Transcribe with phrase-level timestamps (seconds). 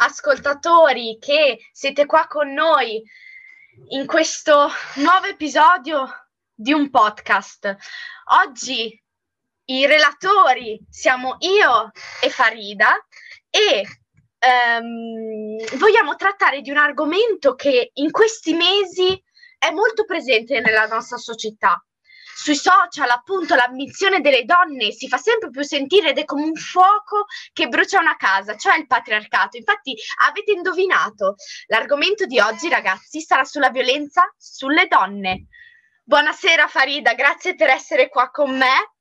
[0.00, 3.02] ascoltatori che siete qua con noi
[3.88, 6.08] in questo nuovo episodio
[6.54, 7.76] di un podcast.
[8.42, 9.02] Oggi
[9.66, 11.90] i relatori siamo io
[12.20, 12.94] e Farida
[13.50, 13.86] e
[14.80, 19.22] um, vogliamo trattare di un argomento che in questi mesi
[19.58, 21.82] è molto presente nella nostra società
[22.42, 26.54] sui social, appunto, l'ambizione delle donne si fa sempre più sentire ed è come un
[26.54, 29.58] fuoco che brucia una casa, cioè il patriarcato.
[29.58, 29.94] Infatti,
[30.26, 31.34] avete indovinato,
[31.66, 35.48] l'argomento di oggi, ragazzi, sarà sulla violenza sulle donne.
[36.02, 38.94] Buonasera Farida, grazie per essere qua con me.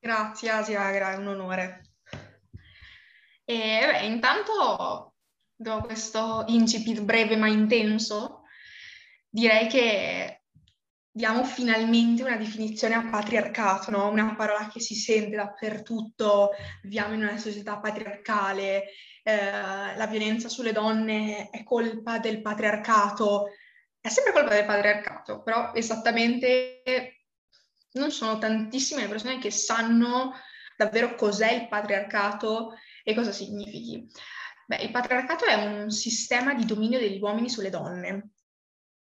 [0.00, 1.82] Grazie Asia, è un onore.
[3.44, 5.14] E beh, intanto,
[5.54, 8.42] dopo questo incipit breve ma intenso,
[9.28, 10.40] direi che
[11.16, 14.10] diamo finalmente una definizione a patriarcato, no?
[14.10, 16.50] una parola che si sente dappertutto,
[16.82, 18.84] viviamo in una società patriarcale,
[19.22, 23.46] eh, la violenza sulle donne è colpa del patriarcato,
[23.98, 26.82] è sempre colpa del patriarcato, però esattamente
[27.92, 30.34] non sono tantissime le persone che sanno
[30.76, 34.06] davvero cos'è il patriarcato e cosa significhi.
[34.66, 38.32] Beh, il patriarcato è un sistema di dominio degli uomini sulle donne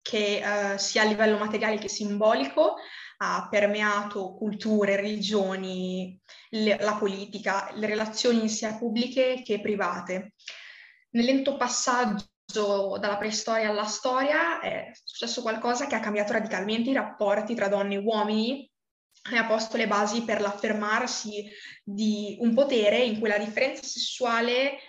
[0.03, 2.75] che eh, sia a livello materiale che simbolico
[3.17, 10.33] ha permeato culture, religioni, le, la politica, le relazioni sia pubbliche che private.
[11.11, 12.27] Nel lento passaggio
[12.99, 17.95] dalla preistoria alla storia è successo qualcosa che ha cambiato radicalmente i rapporti tra donne
[17.95, 18.69] e uomini
[19.31, 21.49] e ha posto le basi per l'affermarsi
[21.81, 24.79] di un potere in cui la differenza sessuale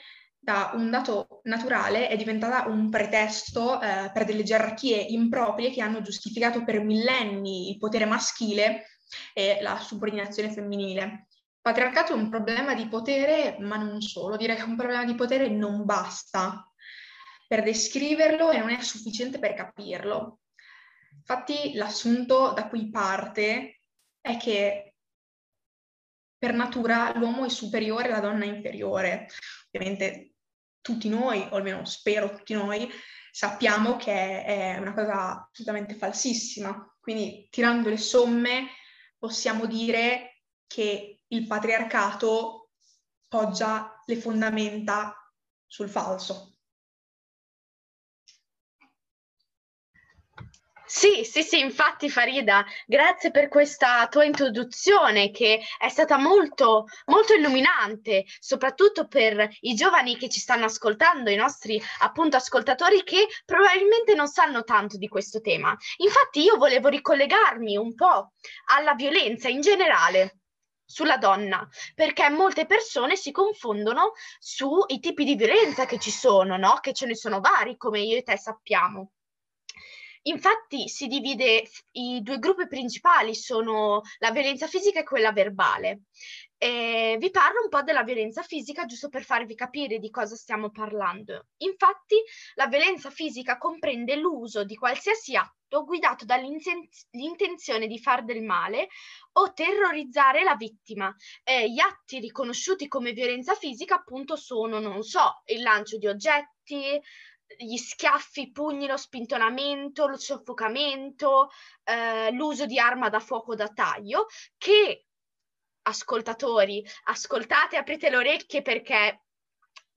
[0.45, 6.03] da un dato naturale è diventata un pretesto eh, per delle gerarchie improprie che hanno
[6.03, 8.85] giustificato per millenni il potere maschile
[9.33, 11.03] e la subordinazione femminile.
[11.03, 15.15] Il patriarcato è un problema di potere, ma non solo, direi che un problema di
[15.15, 16.71] potere non basta
[17.49, 20.41] per descriverlo e non è sufficiente per capirlo.
[21.17, 23.81] Infatti l'assunto da cui parte
[24.21, 24.95] è che
[26.37, 29.29] per natura l'uomo è superiore e la donna inferiore.
[29.73, 30.34] Ovviamente
[30.85, 32.87] tutti noi, o almeno spero tutti noi,
[33.31, 36.95] sappiamo che è una cosa assolutamente falsissima.
[37.01, 38.69] Quindi tirando le somme
[39.17, 42.69] possiamo dire che il patriarcato
[43.27, 45.17] poggia le fondamenta
[45.67, 46.54] sul falso.
[50.87, 57.33] Sì, sì, sì, infatti Farida, grazie per questa tua introduzione che è stata molto, molto
[57.35, 64.15] illuminante, soprattutto per i giovani che ci stanno ascoltando, i nostri appunto ascoltatori che probabilmente
[64.15, 65.75] non sanno tanto di questo tema.
[65.99, 68.33] Infatti io volevo ricollegarmi un po'
[68.67, 70.41] alla violenza in generale
[70.85, 76.79] sulla donna, perché molte persone si confondono sui tipi di violenza che ci sono, no?
[76.81, 79.11] Che ce ne sono vari, come io e te sappiamo.
[80.27, 86.03] Infatti si divide, i due gruppi principali sono la violenza fisica e quella verbale.
[86.57, 90.71] E vi parlo un po' della violenza fisica giusto per farvi capire di cosa stiamo
[90.71, 91.49] parlando.
[91.59, 92.17] Infatti
[92.55, 98.89] la violenza fisica comprende l'uso di qualsiasi atto guidato dall'intenzione di far del male
[99.33, 101.15] o terrorizzare la vittima.
[101.43, 106.99] Eh, gli atti riconosciuti come violenza fisica appunto sono, non so, il lancio di oggetti,
[107.59, 111.51] gli schiaffi, i pugni, lo spintonamento, lo soffocamento,
[111.85, 115.07] eh, l'uso di arma da fuoco da taglio, che
[115.83, 119.25] ascoltatori, ascoltate, aprite le orecchie perché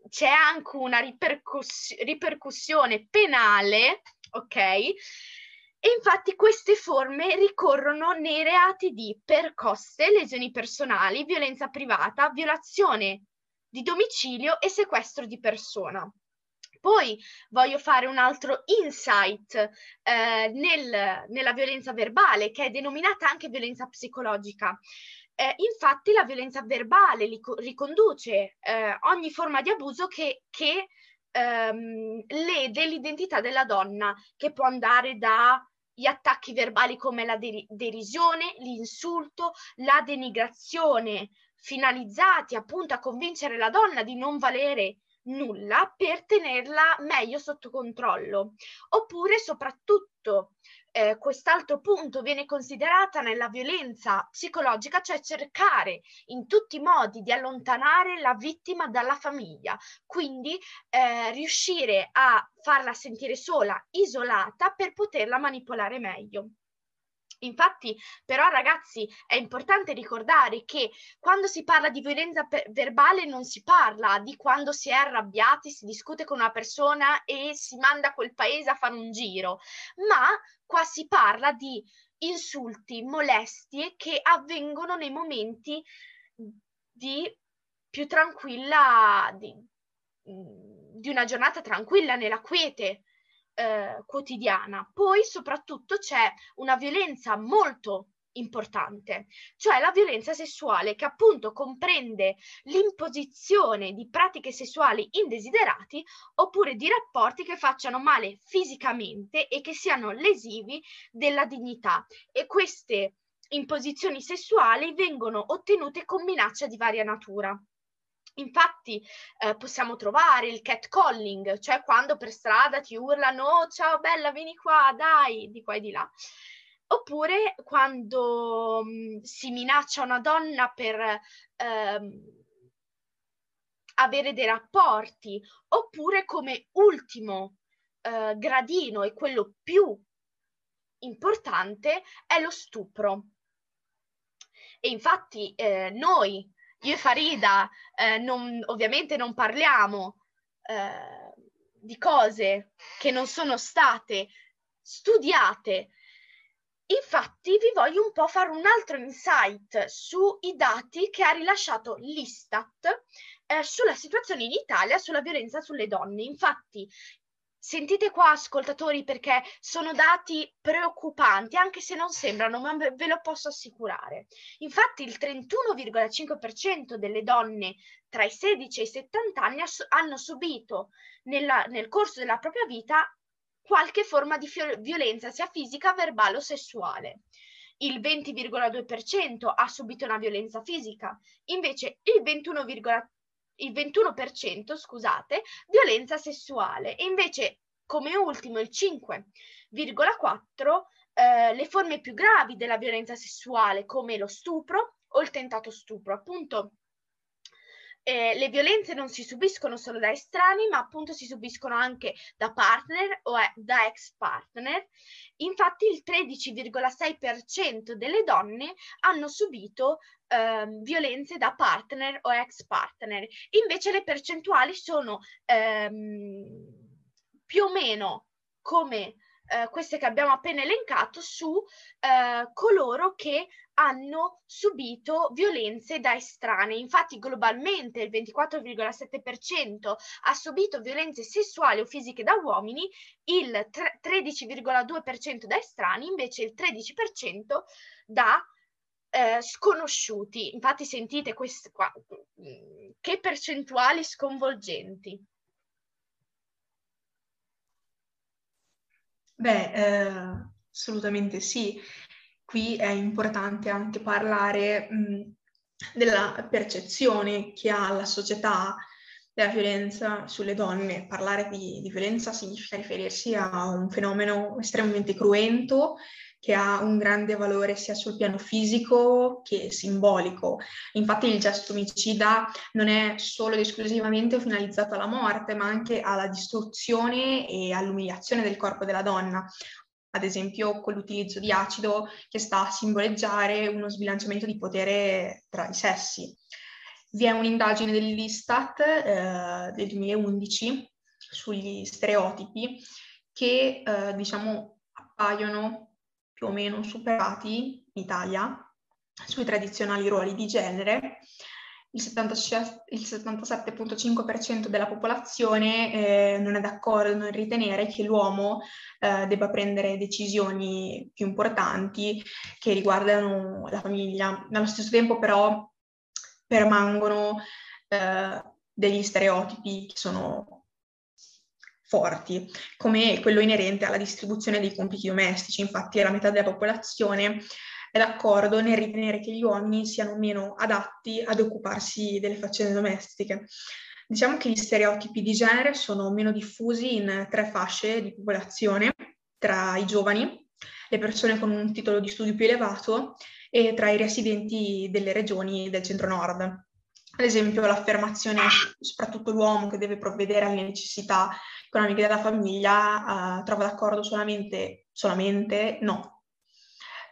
[0.09, 4.55] c'è anche una ripercuss- ripercussione penale, ok?
[4.55, 13.23] E infatti queste forme ricorrono nei reati di percosse, lesioni personali, violenza privata, violazione
[13.69, 16.09] di domicilio e sequestro di persona.
[16.87, 19.55] Poi voglio fare un altro insight
[20.03, 24.79] eh, nel, nella violenza verbale, che è denominata anche violenza psicologica.
[25.35, 30.87] Eh, infatti la violenza verbale riconduce eh, ogni forma di abuso che, che
[31.29, 38.55] ehm, lede l'identità della donna, che può andare dagli attacchi verbali come la der- derisione,
[38.59, 46.97] l'insulto, la denigrazione, finalizzati appunto a convincere la donna di non valere nulla per tenerla
[46.99, 48.53] meglio sotto controllo.
[48.89, 50.51] Oppure soprattutto
[50.91, 57.31] eh, quest'altro punto viene considerata nella violenza psicologica, cioè cercare in tutti i modi di
[57.31, 60.57] allontanare la vittima dalla famiglia, quindi
[60.89, 66.49] eh, riuscire a farla sentire sola, isolata per poterla manipolare meglio.
[67.39, 67.95] Infatti,
[68.25, 70.89] però, ragazzi, è importante ricordare che
[71.19, 75.85] quando si parla di violenza verbale non si parla di quando si è arrabbiati, si
[75.85, 79.59] discute con una persona e si manda quel paese a fare un giro,
[80.09, 80.27] ma
[80.65, 81.83] qua si parla di
[82.19, 85.83] insulti, molestie che avvengono nei momenti
[86.91, 87.31] di
[87.89, 89.53] più tranquilla, di,
[90.23, 93.03] di una giornata tranquilla, nella quiete
[93.57, 94.87] eh, quotidiana.
[94.93, 99.25] Poi soprattutto c'è una violenza molto importante,
[99.55, 106.05] cioè la violenza sessuale che appunto comprende l'imposizione di pratiche sessuali indesiderati
[106.35, 110.79] oppure di rapporti che facciano male fisicamente e che siano lesivi
[111.11, 113.15] della dignità e queste
[113.49, 117.59] imposizioni sessuali vengono ottenute con minaccia di varia natura.
[118.37, 119.03] Infatti
[119.39, 124.93] eh, possiamo trovare il catcalling, cioè quando per strada ti urlano ciao bella vieni qua,
[124.95, 126.09] dai, di qua e di là.
[126.89, 131.19] Oppure quando mh, mm, si minaccia una donna per
[131.55, 132.35] ehm,
[133.95, 137.57] avere dei rapporti, oppure come ultimo
[138.01, 139.99] eh, gradino e quello più
[140.99, 143.23] importante è lo stupro.
[144.79, 146.47] E infatti eh, noi
[146.81, 150.17] io e Farida eh, non, ovviamente non parliamo
[150.61, 151.33] eh,
[151.79, 154.27] di cose che non sono state
[154.81, 155.89] studiate.
[156.89, 163.03] Infatti vi voglio un po' fare un altro insight sui dati che ha rilasciato l'Istat
[163.45, 166.23] eh, sulla situazione in Italia sulla violenza sulle donne.
[166.23, 166.89] Infatti
[167.59, 173.49] Sentite qua, ascoltatori, perché sono dati preoccupanti, anche se non sembrano, ma ve lo posso
[173.49, 174.27] assicurare.
[174.59, 177.75] Infatti il 31,5% delle donne
[178.09, 180.89] tra i 16 e i 70 anni hanno subito
[181.23, 183.11] nella, nel corso della propria vita
[183.61, 184.49] qualche forma di
[184.79, 187.23] violenza, sia fisica, verbale o sessuale.
[187.79, 193.07] Il 20,2% ha subito una violenza fisica, invece il 21,3%
[193.57, 200.83] il 21%, scusate, violenza sessuale e invece come ultimo il 5,4%
[201.13, 206.13] eh, le forme più gravi della violenza sessuale come lo stupro o il tentato stupro.
[206.13, 206.73] Appunto
[208.07, 212.53] eh, le violenze non si subiscono solo da estranei, ma appunto si subiscono anche da
[212.53, 214.87] partner o da ex partner.
[215.37, 223.27] Infatti il 13,6% delle donne hanno subito eh, violenze da partner o ex partner.
[223.61, 226.45] Invece le percentuali sono ehm,
[227.45, 228.27] più o meno
[228.61, 229.15] come
[229.49, 231.61] eh, queste che abbiamo appena elencato su
[231.99, 233.47] eh, coloro che
[233.79, 236.79] hanno subito violenze da estranei.
[236.79, 242.89] Infatti globalmente il 24,7% ha subito violenze sessuali o fisiche da uomini,
[243.25, 247.63] il 13,2% da estranei, invece il 13%
[248.05, 248.43] da
[249.09, 250.53] eh, sconosciuti.
[250.53, 251.91] Infatti sentite queste qua,
[252.41, 255.23] mm, che percentuali sconvolgenti.
[259.35, 261.79] Beh, eh, assolutamente sì.
[262.47, 265.33] Qui è importante anche parlare mh,
[265.93, 268.73] della percezione che ha la società
[269.33, 271.07] della violenza sulle donne.
[271.07, 275.97] Parlare di, di violenza significa riferirsi a un fenomeno estremamente cruento
[276.39, 280.59] che ha un grande valore sia sul piano fisico che simbolico.
[280.93, 286.27] Infatti il gesto omicida non è solo ed esclusivamente finalizzato alla morte, ma anche alla
[286.27, 289.45] distruzione e all'umiliazione del corpo della donna,
[290.11, 295.67] ad esempio con l'utilizzo di acido che sta a simboleggiare uno sbilanciamento di potere tra
[295.67, 296.35] i sessi.
[297.11, 302.79] Vi è un'indagine dell'Istat eh, del 2011 sugli stereotipi
[303.31, 305.95] che eh, diciamo appaiono
[306.33, 308.61] più o meno superati in Italia
[309.25, 311.19] sui tradizionali ruoli di genere.
[311.91, 318.59] Il, 77,5% della popolazione eh, non è d'accordo nel ritenere che l'uomo
[318.99, 322.21] eh, debba prendere decisioni più importanti
[322.59, 324.45] che riguardano la famiglia.
[324.51, 325.65] Allo stesso tempo però
[326.45, 327.41] permangono
[327.87, 330.57] eh, degli stereotipi che sono
[331.87, 335.61] forti, come quello inerente alla distribuzione dei compiti domestici.
[335.61, 337.41] Infatti la metà della popolazione
[337.91, 343.45] è d'accordo nel ritenere che gli uomini siano meno adatti ad occuparsi delle faccende domestiche.
[344.07, 348.93] Diciamo che gli stereotipi di genere sono meno diffusi in tre fasce di popolazione,
[349.37, 350.45] tra i giovani,
[350.89, 353.15] le persone con un titolo di studio più elevato
[353.49, 356.41] e tra i residenti delle regioni del centro-nord.
[357.19, 358.41] Ad esempio l'affermazione,
[358.79, 361.31] soprattutto l'uomo che deve provvedere alle necessità
[361.65, 366.16] economiche della famiglia uh, trova d'accordo solamente, solamente no.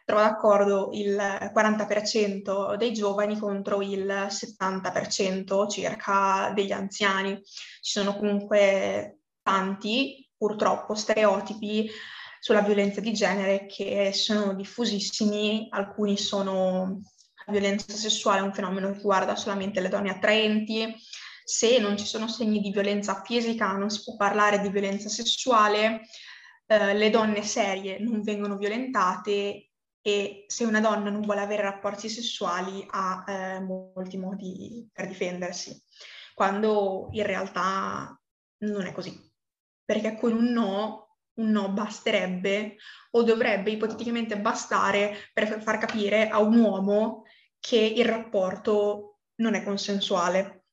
[0.05, 7.41] Trova d'accordo il 40% dei giovani contro il 70% circa degli anziani.
[7.43, 11.89] Ci sono comunque tanti, purtroppo, stereotipi
[12.39, 17.01] sulla violenza di genere che sono diffusissimi, alcuni sono
[17.47, 20.95] la violenza sessuale è un fenomeno che riguarda solamente le donne attraenti,
[21.43, 26.01] se non ci sono segni di violenza fisica non si può parlare di violenza sessuale,
[26.65, 29.69] eh, le donne serie non vengono violentate
[30.07, 35.81] e se una donna non vuole avere rapporti sessuali ha eh, molti modi per difendersi,
[36.35, 38.15] quando in realtà
[38.57, 39.19] non è così,
[39.83, 42.75] perché con un no un no basterebbe
[43.11, 47.23] o dovrebbe ipoteticamente bastare per far capire a un uomo
[47.59, 50.64] che il rapporto non è consensuale.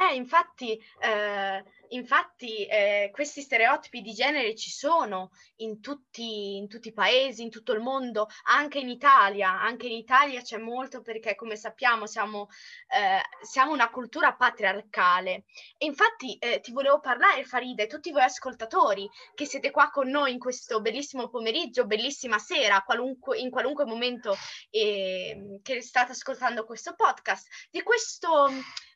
[0.00, 6.88] Eh, infatti, eh, infatti eh, questi stereotipi di genere ci sono in tutti, in tutti,
[6.88, 9.50] i paesi, in tutto il mondo, anche in Italia.
[9.60, 12.48] Anche in Italia c'è molto perché, come sappiamo, siamo,
[12.88, 15.44] eh, siamo una cultura patriarcale.
[15.76, 20.32] E infatti eh, ti volevo parlare, Faride, tutti voi ascoltatori che siete qua con noi
[20.32, 24.34] in questo bellissimo pomeriggio, bellissima sera, qualunque, in qualunque momento
[24.70, 28.48] ehm, che state ascoltando questo podcast, di questo,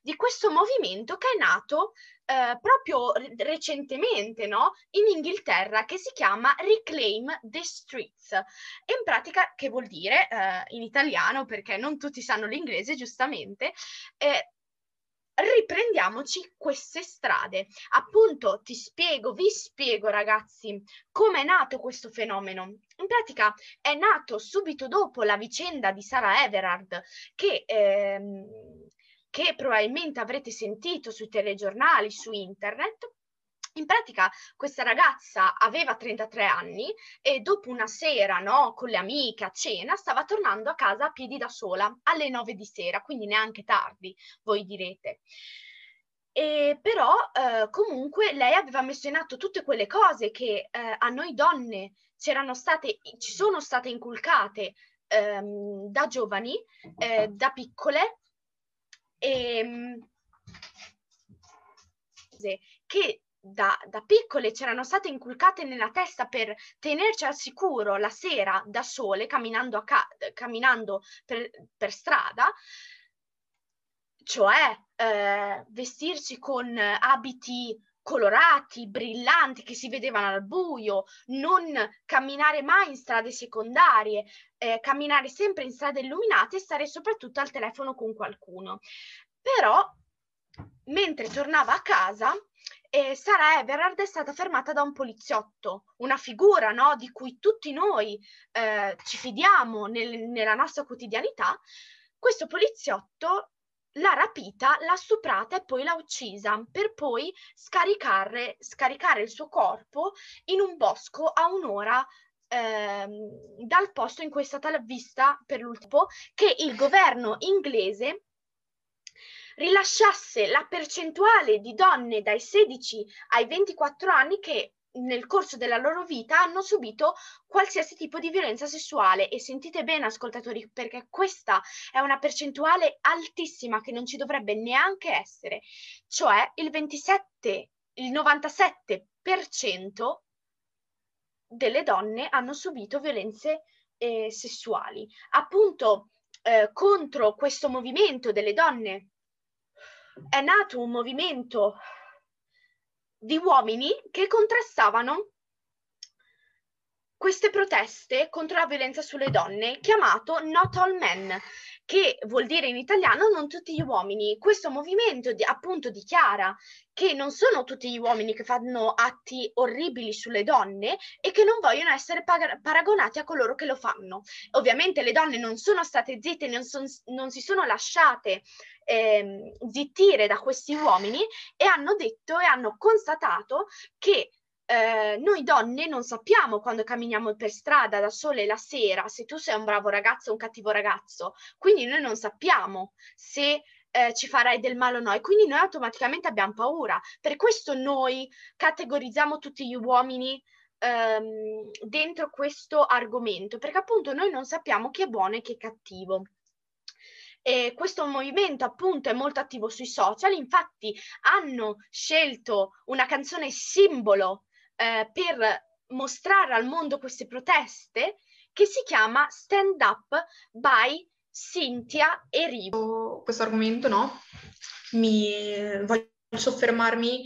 [0.04, 1.94] di questo movimento che è nato
[2.26, 4.72] eh, proprio recentemente no?
[4.90, 8.32] in Inghilterra che si chiama Reclaim the Streets.
[8.32, 13.72] In pratica che vuol dire eh, in italiano, perché non tutti sanno l'inglese giustamente,
[14.18, 14.50] eh,
[15.36, 17.66] riprendiamoci queste strade.
[17.92, 22.64] Appunto, ti spiego, vi spiego ragazzi, come è nato questo fenomeno.
[22.64, 27.02] In pratica è nato subito dopo la vicenda di Sara Everard,
[27.34, 28.83] che ehm,
[29.34, 33.14] che probabilmente avrete sentito sui telegiornali, su internet.
[33.72, 39.42] In pratica questa ragazza aveva 33 anni e dopo una sera no, con le amiche
[39.42, 43.26] a cena stava tornando a casa a piedi da sola alle 9 di sera, quindi
[43.26, 45.22] neanche tardi, voi direte.
[46.30, 51.08] E però eh, comunque lei aveva messo in atto tutte quelle cose che eh, a
[51.08, 54.74] noi donne state, ci sono state inculcate
[55.08, 56.54] ehm, da giovani,
[56.98, 58.18] eh, da piccole,
[59.24, 60.08] e, ehm,
[62.86, 68.62] che da, da, piccole c'erano state inculcate nella testa per tenerci al sicuro la sera
[68.66, 72.52] da sole, camminando, ca- camminando per, per, strada,
[74.22, 81.64] cioè eh, vestirci con abiti colorati, brillanti, che si vedevano al buio, non
[82.04, 84.26] camminare mai in strade secondarie,
[84.58, 88.80] eh, camminare sempre in strade illuminate e stare soprattutto al telefono con qualcuno.
[89.40, 89.90] Però,
[90.84, 92.34] mentre tornava a casa,
[92.90, 97.72] eh, Sara Everard è stata fermata da un poliziotto, una figura no, di cui tutti
[97.72, 98.20] noi
[98.52, 101.58] eh, ci fidiamo nel, nella nostra quotidianità.
[102.18, 103.53] Questo poliziotto
[103.94, 110.12] l'ha rapita, l'ha stuprata e poi l'ha uccisa per poi scaricare, scaricare il suo corpo
[110.46, 112.04] in un bosco a un'ora
[112.48, 118.24] ehm, dal posto in cui è stata vista per l'ultimo, che il governo inglese
[119.56, 126.04] rilasciasse la percentuale di donne dai 16 ai 24 anni che nel corso della loro
[126.04, 127.14] vita hanno subito
[127.46, 129.28] qualsiasi tipo di violenza sessuale.
[129.28, 135.12] E sentite bene ascoltatori perché questa è una percentuale altissima che non ci dovrebbe neanche
[135.12, 135.62] essere,
[136.06, 140.18] cioè il 27, il 97%
[141.46, 143.62] delle donne hanno subito violenze
[143.96, 145.08] eh, sessuali.
[145.30, 146.10] Appunto
[146.42, 149.08] eh, contro questo movimento delle donne.
[150.28, 151.76] È nato un movimento
[153.24, 155.30] di uomini che contrastavano
[157.16, 161.40] queste proteste contro la violenza sulle donne, chiamato Not All Men,
[161.84, 164.38] che vuol dire in italiano non tutti gli uomini.
[164.38, 166.56] Questo movimento di, appunto dichiara
[166.92, 171.58] che non sono tutti gli uomini che fanno atti orribili sulle donne e che non
[171.60, 174.22] vogliono essere pag- paragonati a coloro che lo fanno.
[174.52, 178.42] Ovviamente le donne non sono state zitte, non, son, non si sono lasciate
[178.84, 181.20] eh, zittire da questi uomini
[181.56, 183.66] e hanno detto e hanno constatato
[183.98, 184.30] che
[184.66, 189.36] eh, noi donne non sappiamo quando camminiamo per strada da sole la sera se tu
[189.36, 194.26] sei un bravo ragazzo o un cattivo ragazzo, quindi noi non sappiamo se eh, ci
[194.26, 197.00] farai del male o no e quindi noi automaticamente abbiamo paura.
[197.20, 200.42] Per questo noi categorizziamo tutti gli uomini
[200.78, 205.56] ehm, dentro questo argomento, perché appunto noi non sappiamo chi è buono e chi è
[205.56, 206.24] cattivo.
[207.40, 214.46] E questo movimento appunto è molto attivo sui social, infatti hanno scelto una canzone simbolo
[214.76, 218.16] eh, per mostrare al mondo queste proteste
[218.52, 223.22] che si chiama Stand Up by Cynthia e Rivo.
[223.22, 224.20] Questo argomento, no?
[224.92, 227.24] Mi voglio soffermarmi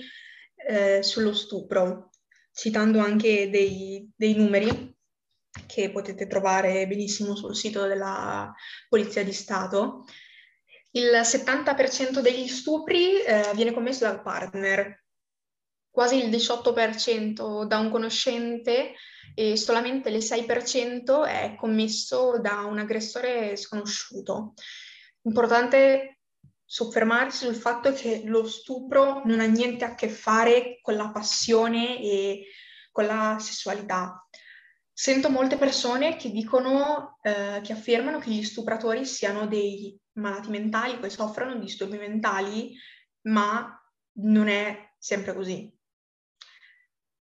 [0.67, 2.11] eh, sullo stupro,
[2.53, 4.97] citando anche dei, dei numeri
[5.67, 8.53] che potete trovare benissimo sul sito della
[8.89, 10.05] Polizia di Stato.
[10.93, 15.05] Il 70% degli stupri eh, viene commesso dal partner,
[15.99, 18.95] quasi il 18% da un conoscente
[19.35, 24.55] e solamente il 6% è commesso da un aggressore sconosciuto.
[25.23, 26.21] Importante
[26.65, 32.01] soffermarsi sul fatto che lo stupro non ha niente a che fare con la passione
[32.01, 32.45] e
[32.93, 34.25] con la sessualità.
[34.93, 41.01] Sento molte persone che dicono, eh, che affermano che gli stupratori siano dei malati mentali,
[41.01, 42.73] che soffrono di disturbi mentali,
[43.23, 43.77] ma
[44.21, 45.77] non è sempre così.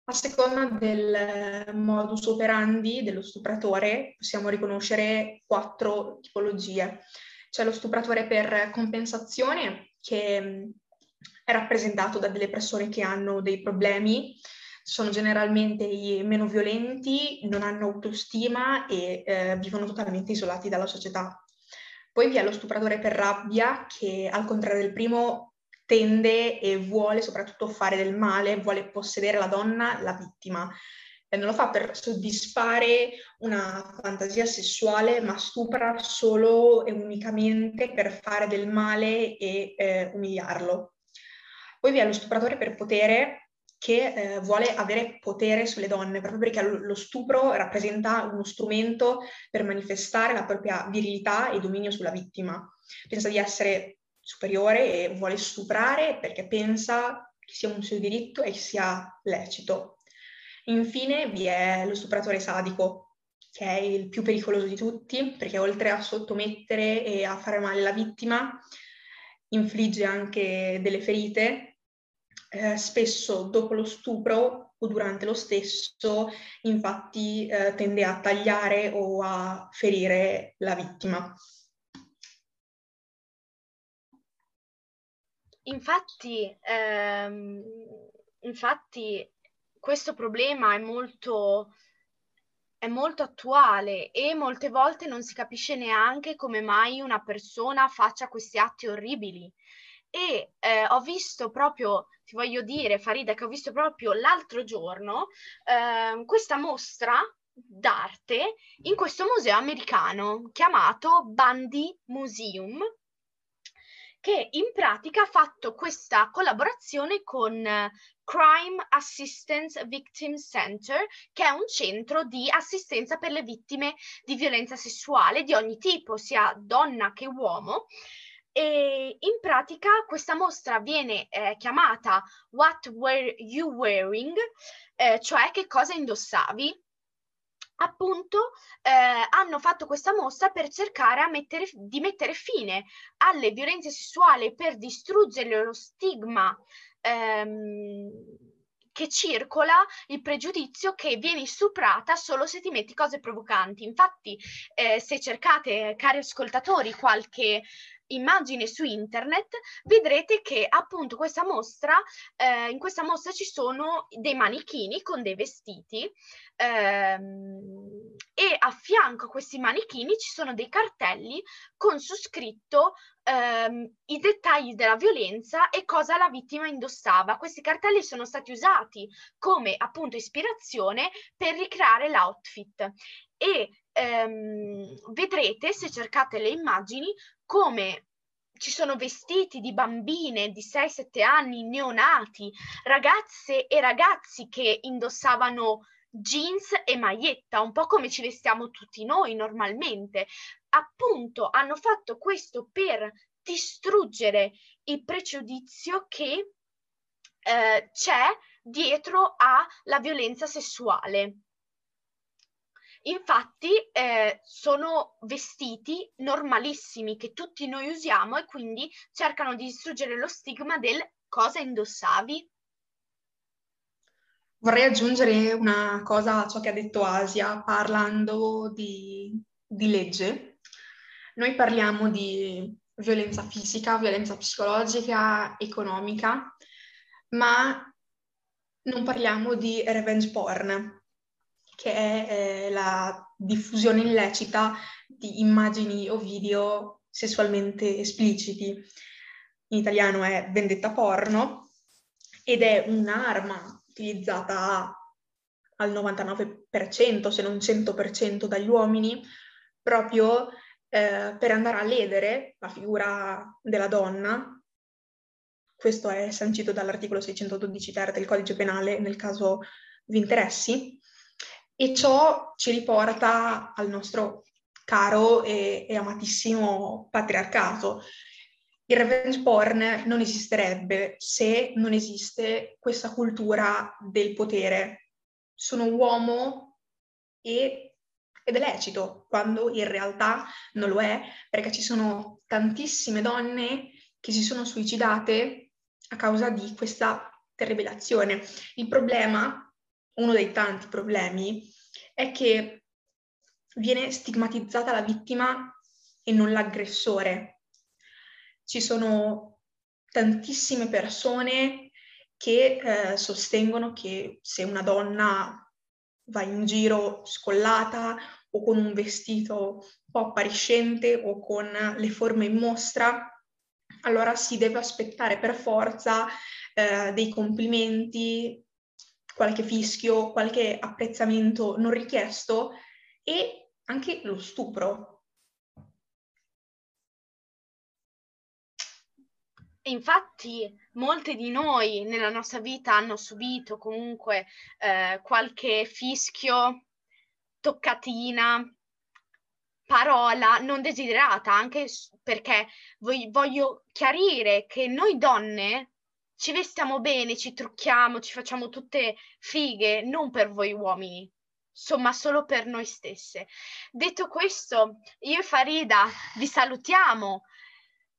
[0.09, 7.01] A seconda del modus operandi dello stupratore possiamo riconoscere quattro tipologie.
[7.51, 10.71] C'è lo stupratore per compensazione, che
[11.43, 14.35] è rappresentato da delle persone che hanno dei problemi
[14.81, 21.39] sono generalmente i meno violenti, non hanno autostima e eh, vivono totalmente isolati dalla società.
[22.11, 25.48] Poi vi è lo stupratore per rabbia che al contrario del primo
[25.89, 30.71] tende e vuole soprattutto fare del male, vuole possedere la donna, la vittima.
[31.27, 38.11] E non lo fa per soddisfare una fantasia sessuale, ma stupra solo e unicamente per
[38.11, 40.93] fare del male e eh, umiliarlo.
[41.79, 46.39] Poi vi è lo stupratore per potere che eh, vuole avere potere sulle donne, proprio
[46.39, 52.63] perché lo stupro rappresenta uno strumento per manifestare la propria virilità e dominio sulla vittima.
[53.07, 53.98] Pensa di essere
[54.29, 59.97] superiore e vuole stuprare perché pensa che sia un suo diritto e sia lecito.
[60.65, 63.15] Infine vi è lo stupratore sadico,
[63.51, 67.79] che è il più pericoloso di tutti, perché oltre a sottomettere e a fare male
[67.79, 68.51] alla vittima,
[69.47, 71.79] infligge anche delle ferite
[72.51, 76.29] eh, spesso dopo lo stupro o durante lo stesso,
[76.61, 81.33] infatti eh, tende a tagliare o a ferire la vittima.
[85.69, 87.63] Infatti, ehm,
[88.41, 89.31] infatti
[89.79, 91.73] questo problema è molto,
[92.77, 98.27] è molto attuale e molte volte non si capisce neanche come mai una persona faccia
[98.27, 99.51] questi atti orribili.
[100.09, 105.27] E eh, ho visto proprio, ti voglio dire Farida, che ho visto proprio l'altro giorno
[105.65, 107.19] eh, questa mostra
[107.53, 112.79] d'arte in questo museo americano chiamato Bundy Museum
[114.19, 117.53] che in pratica ha fatto questa collaborazione con
[118.23, 124.75] Crime Assistance Victim Center, che è un centro di assistenza per le vittime di violenza
[124.75, 127.87] sessuale di ogni tipo, sia donna che uomo,
[128.51, 134.35] e in pratica questa mostra viene eh, chiamata What Were You Wearing,
[134.95, 136.87] eh, cioè che cosa indossavi.
[137.81, 138.89] Appunto, eh,
[139.29, 142.85] hanno fatto questa mostra per cercare mettere, di mettere fine
[143.17, 146.55] alle violenze sessuali, per distruggere lo stigma
[147.01, 148.09] ehm,
[148.91, 153.85] che circola il pregiudizio che vieni stuprata solo se ti metti cose provocanti.
[153.85, 154.37] Infatti,
[154.73, 157.61] eh, se cercate, cari ascoltatori, qualche
[158.09, 159.47] immagine su internet,
[159.83, 161.95] vedrete che appunto questa mostra,
[162.35, 166.09] eh, in questa mostra ci sono dei manichini con dei vestiti
[166.55, 171.41] ehm, e a fianco a questi manichini ci sono dei cartelli
[171.75, 172.93] con su scritto
[173.23, 177.37] ehm, i dettagli della violenza e cosa la vittima indossava.
[177.37, 182.93] Questi cartelli sono stati usati come appunto ispirazione per ricreare l'outfit
[183.37, 183.69] e
[183.99, 187.13] ehm, vedrete se cercate le immagini
[187.45, 188.05] come
[188.53, 192.51] ci sono vestiti di bambine di 6-7 anni neonati,
[192.83, 199.35] ragazze e ragazzi che indossavano jeans e maglietta, un po' come ci vestiamo tutti noi
[199.35, 200.27] normalmente.
[200.69, 204.51] Appunto, hanno fatto questo per distruggere
[204.83, 206.53] il pregiudizio che
[207.39, 208.27] eh, c'è
[208.61, 211.48] dietro alla violenza sessuale.
[213.03, 220.27] Infatti eh, sono vestiti normalissimi che tutti noi usiamo e quindi cercano di distruggere lo
[220.27, 222.51] stigma del cosa indossavi.
[224.61, 230.59] Vorrei aggiungere una cosa a ciò che ha detto Asia parlando di, di legge.
[231.35, 236.57] Noi parliamo di violenza fisica, violenza psicologica, economica,
[237.29, 237.81] ma
[238.81, 240.98] non parliamo di revenge porn,
[241.79, 244.75] che è eh, la diffusione illecita
[245.07, 248.75] di immagini o video sessualmente espliciti.
[249.67, 251.69] In italiano è vendetta porno
[252.43, 254.93] ed è un'arma utilizzata
[255.77, 259.23] al 99%, se non 100% dagli uomini,
[259.81, 260.49] proprio
[260.89, 264.61] eh, per andare a ledere la figura della donna.
[265.77, 269.61] Questo è sancito dall'articolo 612 ter del codice penale nel caso
[270.07, 270.99] vi interessi.
[271.81, 274.43] E ciò ci riporta al nostro
[274.83, 278.03] caro e, e amatissimo patriarcato.
[278.85, 285.11] Il revenge porn non esisterebbe se non esiste questa cultura del potere.
[285.53, 286.79] Sono uomo
[287.39, 287.95] e,
[288.43, 294.33] ed è lecito, quando in realtà non lo è, perché ci sono tantissime donne che
[294.33, 295.71] si sono suicidate
[296.09, 298.41] a causa di questa terribile azione.
[298.75, 299.63] Il problema
[300.15, 301.63] uno dei tanti problemi
[302.13, 302.83] è che
[303.75, 305.73] viene stigmatizzata la vittima
[306.23, 307.61] e non l'aggressore.
[308.63, 309.59] Ci sono
[310.11, 311.91] tantissime persone
[312.35, 315.63] che eh, sostengono che se una donna
[316.25, 318.17] va in giro scollata
[318.51, 323.29] o con un vestito un po' appariscente o con le forme in mostra,
[324.01, 326.27] allora si deve aspettare per forza
[326.73, 328.63] eh, dei complimenti,
[329.39, 332.73] qualche fischio, qualche apprezzamento non richiesto
[333.23, 335.23] e anche lo stupro.
[339.83, 344.45] Infatti, molte di noi nella nostra vita hanno subito comunque
[344.77, 346.87] eh, qualche fischio,
[347.61, 348.61] toccatina,
[349.85, 351.85] parola non desiderata, anche
[352.21, 355.93] perché voglio chiarire che noi donne
[356.39, 361.29] ci vestiamo bene, ci trucchiamo, ci facciamo tutte fighe, non per voi uomini,
[361.69, 363.45] insomma solo per noi stesse.
[363.91, 366.05] Detto questo, io e Farida
[366.37, 367.43] vi salutiamo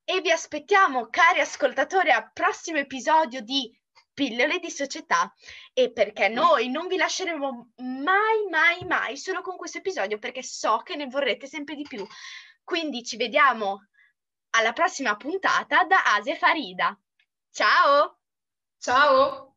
[0.04, 3.74] e vi aspettiamo, cari ascoltatori, al prossimo episodio di
[4.12, 5.32] Pillole di società
[5.72, 10.82] e perché noi non vi lasceremo mai, mai, mai solo con questo episodio perché so
[10.84, 12.06] che ne vorrete sempre di più.
[12.62, 13.88] Quindi ci vediamo
[14.50, 17.00] alla prossima puntata da Asia Farida.
[17.52, 18.16] Ciao!
[18.80, 19.49] Ciao!